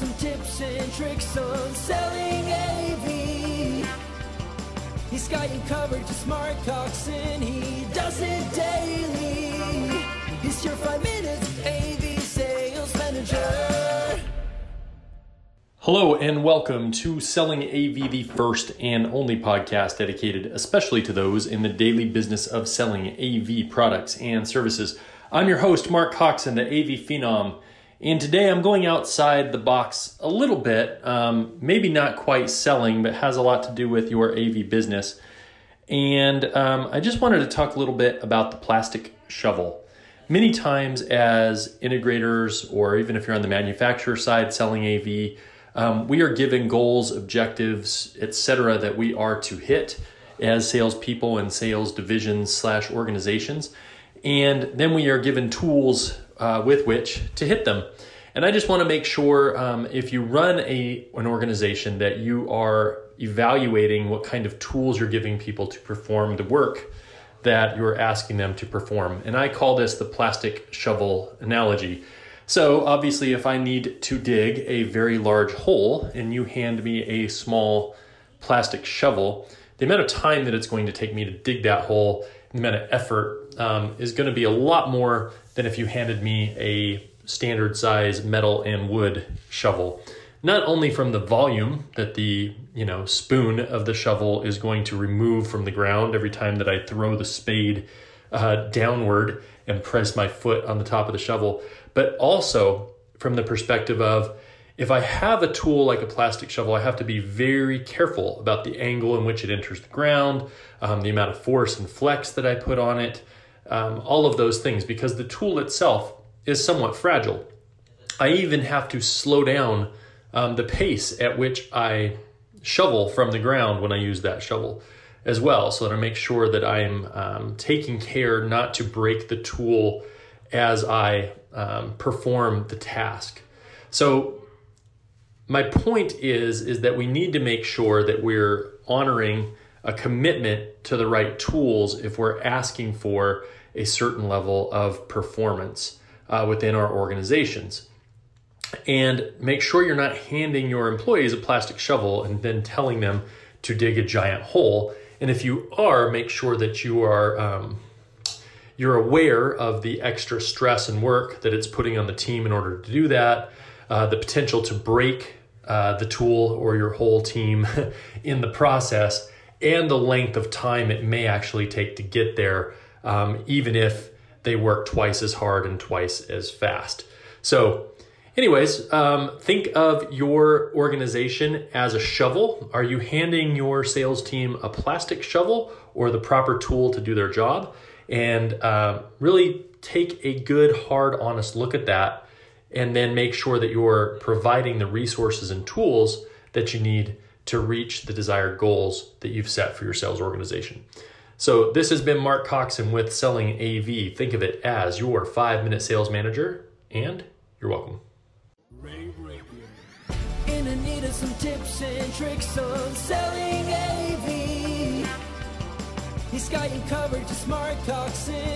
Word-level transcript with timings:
some 0.00 0.14
tips 0.14 0.62
and 0.62 0.90
tricks 0.94 1.36
on 1.36 1.74
selling 1.74 2.50
AV. 2.50 3.86
He's 5.10 5.28
got 5.28 5.52
you 5.52 5.60
covered 5.68 6.06
to 6.06 6.14
smart 6.14 6.56
talks 6.64 7.06
and 7.06 7.44
he 7.44 7.84
does 7.92 8.18
it 8.22 8.50
daily. 8.54 10.00
He's 10.40 10.64
your 10.64 10.74
five 10.76 11.04
minutes 11.04 11.66
AV 11.66 12.18
sales 12.18 12.96
manager. 12.96 14.22
Hello 15.80 16.14
and 16.14 16.42
welcome 16.42 16.92
to 16.92 17.20
Selling 17.20 17.62
AV, 17.62 18.10
the 18.10 18.22
first 18.22 18.72
and 18.80 19.04
only 19.08 19.38
podcast 19.38 19.98
dedicated 19.98 20.46
especially 20.46 21.02
to 21.02 21.12
those 21.12 21.46
in 21.46 21.60
the 21.60 21.68
daily 21.68 22.06
business 22.06 22.46
of 22.46 22.68
selling 22.68 23.08
AV 23.20 23.68
products 23.68 24.16
and 24.16 24.48
services. 24.48 24.98
I'm 25.30 25.46
your 25.46 25.58
host, 25.58 25.90
Mark 25.90 26.14
Coxon, 26.14 26.54
the 26.54 26.62
AV 26.66 26.98
Phenom 27.00 27.60
and 28.02 28.20
today 28.20 28.48
I'm 28.48 28.62
going 28.62 28.86
outside 28.86 29.52
the 29.52 29.58
box 29.58 30.16
a 30.20 30.28
little 30.28 30.56
bit, 30.56 31.00
um, 31.06 31.58
maybe 31.60 31.90
not 31.90 32.16
quite 32.16 32.48
selling, 32.48 33.02
but 33.02 33.14
has 33.14 33.36
a 33.36 33.42
lot 33.42 33.62
to 33.64 33.72
do 33.72 33.88
with 33.88 34.10
your 34.10 34.32
AV 34.32 34.68
business. 34.70 35.20
And 35.88 36.44
um, 36.56 36.88
I 36.92 37.00
just 37.00 37.20
wanted 37.20 37.40
to 37.40 37.46
talk 37.46 37.76
a 37.76 37.78
little 37.78 37.94
bit 37.94 38.22
about 38.22 38.52
the 38.52 38.56
plastic 38.56 39.14
shovel. 39.28 39.84
Many 40.30 40.50
times, 40.50 41.02
as 41.02 41.76
integrators, 41.82 42.72
or 42.72 42.96
even 42.96 43.16
if 43.16 43.26
you're 43.26 43.36
on 43.36 43.42
the 43.42 43.48
manufacturer 43.48 44.16
side 44.16 44.54
selling 44.54 44.86
AV, 44.86 45.38
um, 45.74 46.08
we 46.08 46.22
are 46.22 46.32
given 46.32 46.68
goals, 46.68 47.10
objectives, 47.10 48.16
etc., 48.20 48.78
that 48.78 48.96
we 48.96 49.12
are 49.12 49.40
to 49.40 49.56
hit 49.56 50.00
as 50.40 50.70
salespeople 50.70 51.36
and 51.36 51.52
sales 51.52 51.92
divisions 51.92 52.54
slash 52.54 52.90
organizations, 52.90 53.74
and 54.24 54.70
then 54.74 54.94
we 54.94 55.08
are 55.08 55.18
given 55.18 55.50
tools 55.50 56.18
uh, 56.40 56.62
with 56.64 56.86
which 56.86 57.22
to 57.36 57.46
hit 57.46 57.64
them. 57.64 57.84
And 58.34 58.44
I 58.44 58.50
just 58.50 58.68
want 58.68 58.80
to 58.80 58.88
make 58.88 59.04
sure 59.04 59.58
um, 59.58 59.86
if 59.90 60.12
you 60.12 60.22
run 60.22 60.60
a 60.60 61.06
an 61.14 61.26
organization 61.26 61.98
that 61.98 62.18
you 62.18 62.50
are 62.50 62.98
evaluating 63.18 64.08
what 64.08 64.24
kind 64.24 64.46
of 64.46 64.58
tools 64.58 64.98
you're 64.98 65.08
giving 65.08 65.38
people 65.38 65.66
to 65.66 65.78
perform 65.80 66.36
the 66.36 66.44
work 66.44 66.92
that 67.42 67.76
you're 67.76 67.98
asking 67.98 68.36
them 68.36 68.54
to 68.54 68.66
perform. 68.66 69.22
And 69.24 69.36
I 69.36 69.48
call 69.48 69.76
this 69.76 69.94
the 69.94 70.04
plastic 70.04 70.72
shovel 70.72 71.36
analogy. 71.40 72.02
So 72.46 72.84
obviously, 72.84 73.32
if 73.32 73.46
I 73.46 73.58
need 73.58 74.02
to 74.02 74.18
dig 74.18 74.64
a 74.66 74.82
very 74.84 75.18
large 75.18 75.52
hole 75.52 76.10
and 76.14 76.34
you 76.34 76.44
hand 76.44 76.82
me 76.82 77.02
a 77.04 77.28
small 77.28 77.96
plastic 78.40 78.84
shovel, 78.84 79.48
the 79.80 79.86
amount 79.86 80.02
of 80.02 80.06
time 80.06 80.44
that 80.44 80.54
it's 80.54 80.66
going 80.66 80.86
to 80.86 80.92
take 80.92 81.14
me 81.14 81.24
to 81.24 81.30
dig 81.30 81.62
that 81.62 81.86
hole, 81.86 82.26
the 82.52 82.58
amount 82.58 82.76
of 82.76 82.88
effort 82.92 83.54
um, 83.58 83.96
is 83.98 84.12
going 84.12 84.28
to 84.28 84.32
be 84.32 84.44
a 84.44 84.50
lot 84.50 84.90
more 84.90 85.32
than 85.54 85.64
if 85.64 85.78
you 85.78 85.86
handed 85.86 86.22
me 86.22 86.54
a 86.58 87.10
standard 87.24 87.76
size 87.76 88.22
metal 88.22 88.62
and 88.62 88.90
wood 88.90 89.26
shovel. 89.48 90.02
Not 90.42 90.64
only 90.66 90.90
from 90.90 91.12
the 91.12 91.18
volume 91.18 91.84
that 91.96 92.14
the 92.14 92.54
you 92.74 92.84
know 92.84 93.06
spoon 93.06 93.58
of 93.58 93.86
the 93.86 93.94
shovel 93.94 94.42
is 94.42 94.58
going 94.58 94.84
to 94.84 94.96
remove 94.96 95.48
from 95.48 95.64
the 95.64 95.70
ground 95.70 96.14
every 96.14 96.30
time 96.30 96.56
that 96.56 96.68
I 96.68 96.84
throw 96.84 97.16
the 97.16 97.24
spade 97.24 97.88
uh, 98.32 98.68
downward 98.68 99.42
and 99.66 99.82
press 99.82 100.14
my 100.14 100.28
foot 100.28 100.64
on 100.66 100.78
the 100.78 100.84
top 100.84 101.06
of 101.06 101.12
the 101.12 101.18
shovel, 101.18 101.62
but 101.94 102.16
also 102.18 102.90
from 103.18 103.34
the 103.34 103.42
perspective 103.42 104.00
of 104.02 104.36
if 104.80 104.90
I 104.90 105.00
have 105.00 105.42
a 105.42 105.52
tool 105.52 105.84
like 105.84 106.00
a 106.00 106.06
plastic 106.06 106.48
shovel, 106.48 106.74
I 106.74 106.80
have 106.80 106.96
to 106.96 107.04
be 107.04 107.18
very 107.18 107.80
careful 107.80 108.40
about 108.40 108.64
the 108.64 108.80
angle 108.80 109.14
in 109.18 109.26
which 109.26 109.44
it 109.44 109.50
enters 109.50 109.82
the 109.82 109.90
ground, 109.90 110.50
um, 110.80 111.02
the 111.02 111.10
amount 111.10 111.32
of 111.32 111.38
force 111.38 111.78
and 111.78 111.86
flex 111.86 112.32
that 112.32 112.46
I 112.46 112.54
put 112.54 112.78
on 112.78 112.98
it, 112.98 113.22
um, 113.68 114.00
all 114.06 114.24
of 114.24 114.38
those 114.38 114.62
things, 114.62 114.86
because 114.86 115.18
the 115.18 115.24
tool 115.24 115.58
itself 115.58 116.14
is 116.46 116.64
somewhat 116.64 116.96
fragile. 116.96 117.46
I 118.18 118.28
even 118.28 118.62
have 118.62 118.88
to 118.88 119.02
slow 119.02 119.44
down 119.44 119.92
um, 120.32 120.56
the 120.56 120.64
pace 120.64 121.20
at 121.20 121.36
which 121.36 121.68
I 121.74 122.16
shovel 122.62 123.10
from 123.10 123.32
the 123.32 123.38
ground 123.38 123.82
when 123.82 123.92
I 123.92 123.96
use 123.96 124.22
that 124.22 124.42
shovel 124.42 124.82
as 125.26 125.42
well, 125.42 125.70
so 125.70 125.86
that 125.86 125.94
I 125.94 125.98
make 125.98 126.16
sure 126.16 126.48
that 126.48 126.64
I'm 126.64 127.06
um, 127.12 127.56
taking 127.56 128.00
care 128.00 128.48
not 128.48 128.72
to 128.74 128.84
break 128.84 129.28
the 129.28 129.36
tool 129.36 130.06
as 130.50 130.86
I 130.86 131.32
um, 131.52 131.96
perform 131.98 132.64
the 132.68 132.76
task. 132.76 133.42
So 133.90 134.39
my 135.50 135.64
point 135.64 136.14
is 136.20 136.62
is 136.62 136.82
that 136.82 136.96
we 136.96 137.08
need 137.08 137.32
to 137.32 137.40
make 137.40 137.64
sure 137.64 138.04
that 138.04 138.22
we're 138.22 138.70
honoring 138.86 139.52
a 139.82 139.92
commitment 139.92 140.84
to 140.84 140.96
the 140.96 141.08
right 141.08 141.40
tools 141.40 141.98
if 141.98 142.18
we're 142.18 142.40
asking 142.42 142.92
for 142.92 143.44
a 143.74 143.84
certain 143.84 144.28
level 144.28 144.70
of 144.70 145.08
performance 145.08 145.98
uh, 146.28 146.46
within 146.48 146.76
our 146.76 146.92
organizations. 146.92 147.88
And 148.86 149.32
make 149.40 149.60
sure 149.60 149.84
you're 149.84 149.96
not 149.96 150.16
handing 150.16 150.70
your 150.70 150.86
employees 150.86 151.32
a 151.32 151.36
plastic 151.36 151.80
shovel 151.80 152.22
and 152.22 152.40
then 152.42 152.62
telling 152.62 153.00
them 153.00 153.22
to 153.62 153.74
dig 153.74 153.98
a 153.98 154.04
giant 154.04 154.44
hole. 154.44 154.94
And 155.20 155.32
if 155.32 155.44
you 155.44 155.68
are, 155.76 156.12
make 156.12 156.30
sure 156.30 156.56
that 156.58 156.84
you 156.84 157.02
are 157.02 157.36
um, 157.40 157.80
you're 158.76 158.94
aware 158.94 159.52
of 159.52 159.82
the 159.82 160.00
extra 160.00 160.40
stress 160.40 160.88
and 160.88 161.02
work 161.02 161.40
that 161.40 161.52
it's 161.52 161.66
putting 161.66 161.98
on 161.98 162.06
the 162.06 162.14
team 162.14 162.46
in 162.46 162.52
order 162.52 162.78
to 162.78 162.92
do 162.92 163.08
that, 163.08 163.50
uh, 163.90 164.06
the 164.06 164.16
potential 164.16 164.62
to 164.62 164.74
break 164.74 165.34
uh, 165.66 165.96
the 165.98 166.06
tool 166.06 166.50
or 166.50 166.76
your 166.76 166.90
whole 166.90 167.20
team 167.20 167.66
in 168.24 168.40
the 168.40 168.48
process, 168.48 169.30
and 169.60 169.90
the 169.90 169.98
length 169.98 170.36
of 170.36 170.50
time 170.50 170.90
it 170.90 171.04
may 171.04 171.26
actually 171.26 171.66
take 171.66 171.96
to 171.96 172.02
get 172.02 172.36
there, 172.36 172.74
um, 173.04 173.42
even 173.46 173.76
if 173.76 174.10
they 174.42 174.56
work 174.56 174.86
twice 174.86 175.22
as 175.22 175.34
hard 175.34 175.66
and 175.66 175.78
twice 175.78 176.22
as 176.22 176.50
fast. 176.50 177.04
So, 177.42 177.86
anyways, 178.36 178.92
um, 178.92 179.38
think 179.38 179.68
of 179.74 180.12
your 180.12 180.74
organization 180.74 181.66
as 181.74 181.94
a 181.94 182.00
shovel. 182.00 182.70
Are 182.72 182.82
you 182.82 182.98
handing 182.98 183.56
your 183.56 183.84
sales 183.84 184.22
team 184.22 184.56
a 184.62 184.68
plastic 184.68 185.22
shovel 185.22 185.72
or 185.94 186.10
the 186.10 186.18
proper 186.18 186.58
tool 186.58 186.90
to 186.92 187.00
do 187.00 187.14
their 187.14 187.30
job? 187.30 187.74
And 188.08 188.54
uh, 188.54 189.02
really 189.20 189.66
take 189.82 190.24
a 190.24 190.40
good, 190.40 190.76
hard, 190.88 191.20
honest 191.20 191.54
look 191.56 191.74
at 191.74 191.86
that, 191.86 192.26
and 192.72 192.94
then 192.94 193.14
make 193.14 193.34
sure 193.34 193.58
that 193.58 193.70
you're 193.70 194.18
providing 194.20 194.78
the 194.78 194.86
resources 194.86 195.50
and 195.50 195.66
tools 195.66 196.24
that 196.52 196.72
you 196.74 196.80
need 196.80 197.16
to 197.46 197.58
reach 197.58 198.02
the 198.02 198.12
desired 198.12 198.58
goals 198.58 199.12
that 199.20 199.28
you've 199.28 199.48
set 199.48 199.76
for 199.76 199.84
your 199.84 199.94
sales 199.94 200.20
organization. 200.20 200.84
So, 201.36 201.72
this 201.72 201.88
has 201.88 202.02
been 202.02 202.18
Mark 202.18 202.46
Coxon 202.46 202.92
with 202.92 203.12
Selling 203.12 203.54
AV. 203.54 204.14
Think 204.14 204.34
of 204.34 204.42
it 204.42 204.60
as 204.62 205.00
your 205.00 205.24
five 205.24 205.64
minute 205.64 205.80
sales 205.80 206.10
manager, 206.10 206.66
and 206.90 207.24
you're 207.60 207.70
welcome. 207.70 208.00
In 210.46 210.64
the 210.66 210.76
need 210.76 211.04
of 211.04 211.12
some 211.12 211.32
tips 211.34 211.80
and 211.80 212.14
tricks 212.14 212.58
on 212.58 212.94
selling 212.94 213.72
AV. 213.72 215.08
He's 216.30 216.48
got 216.48 216.70
you 216.72 216.80
covered, 216.88 217.26
just 217.26 217.48
Mark 217.48 217.76
Coxon. 217.86 218.49